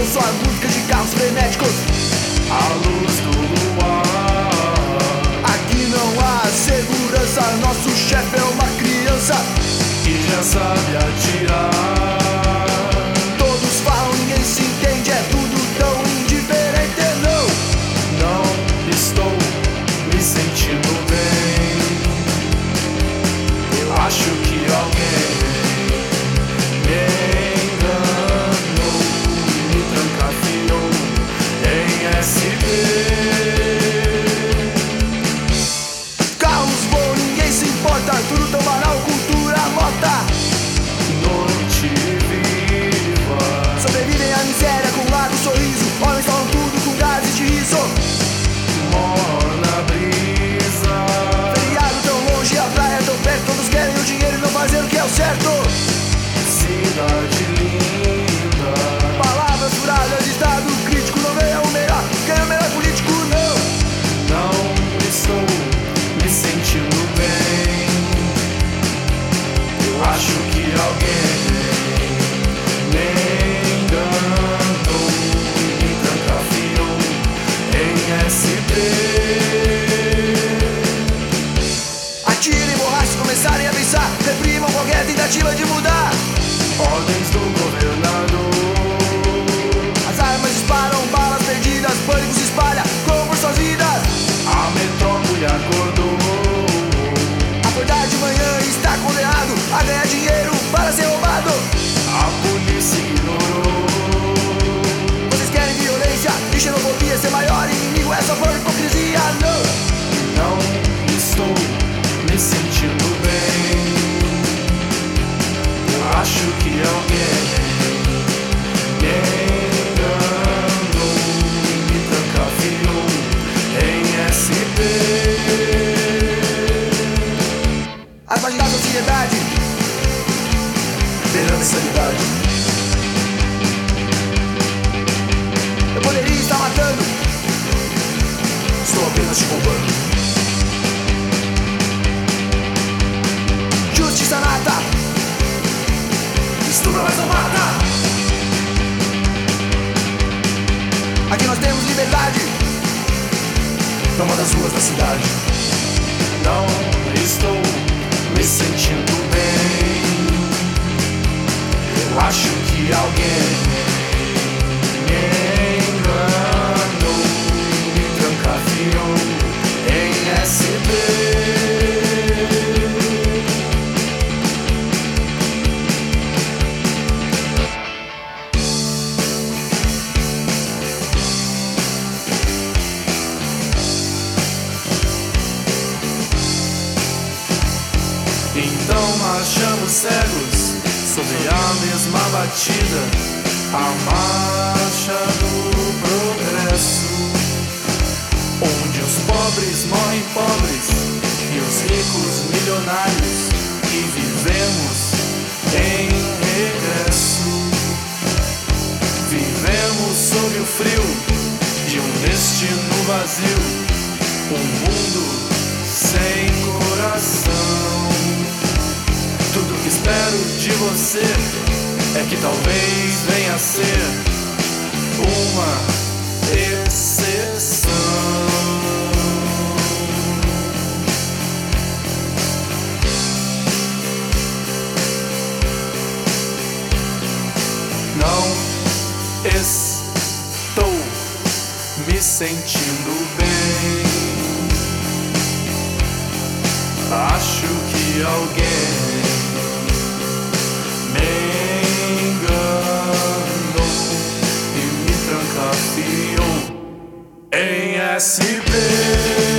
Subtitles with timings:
[0.00, 1.68] ouço a música de carros frenéticos.
[2.50, 4.48] A luz do luar.
[5.44, 9.34] Aqui não há segurança, nosso chefe é uma criança.
[10.06, 11.29] E já sabe atirar.
[98.90, 101.50] Está condenado a ganhar dinheiro para ser roubado.
[102.08, 103.86] A polícia ignorou.
[105.30, 109.62] Vocês querem violência e xenofobia ser maior inimigo, é só por hipocrisia, não.
[110.36, 110.58] Não
[111.16, 111.54] estou
[112.28, 114.00] me sentindo bem.
[115.94, 117.44] Eu acho que alguém
[119.00, 119.14] me
[119.94, 121.14] enganou,
[121.86, 123.06] me trancafiou
[123.86, 124.02] em
[124.34, 124.80] SP.
[128.30, 128.44] As
[129.00, 129.36] da sociedade
[131.32, 132.16] beirando insanidade.
[135.94, 137.02] Eu poderia estar matando,
[138.84, 139.92] estou apenas te roubando.
[143.94, 144.82] Justiça nata,
[146.68, 147.60] estupra mas não mata.
[151.32, 152.40] Aqui nós temos liberdade,
[154.18, 155.39] numa das ruas da cidade.
[189.30, 190.74] Marchamos cegos
[191.14, 193.02] sobre a mesma batida,
[193.72, 195.52] a marcha do
[196.02, 197.06] progresso,
[198.60, 200.86] onde os pobres morrem pobres
[201.52, 203.38] e os ricos milionários,
[203.92, 204.98] e vivemos
[205.76, 206.08] em
[206.50, 207.50] regresso.
[209.28, 211.06] Vivemos sob o frio
[211.88, 213.62] de um destino vazio,
[214.50, 215.22] um mundo
[215.84, 218.09] sem coração.
[220.70, 221.22] De você
[222.16, 224.02] é que talvez venha a ser
[225.18, 225.74] uma
[226.86, 227.90] exceção.
[238.16, 238.44] Não
[239.56, 240.94] estou
[242.06, 244.06] me sentindo bem.
[247.10, 248.99] Acho que alguém
[259.10, 259.49] you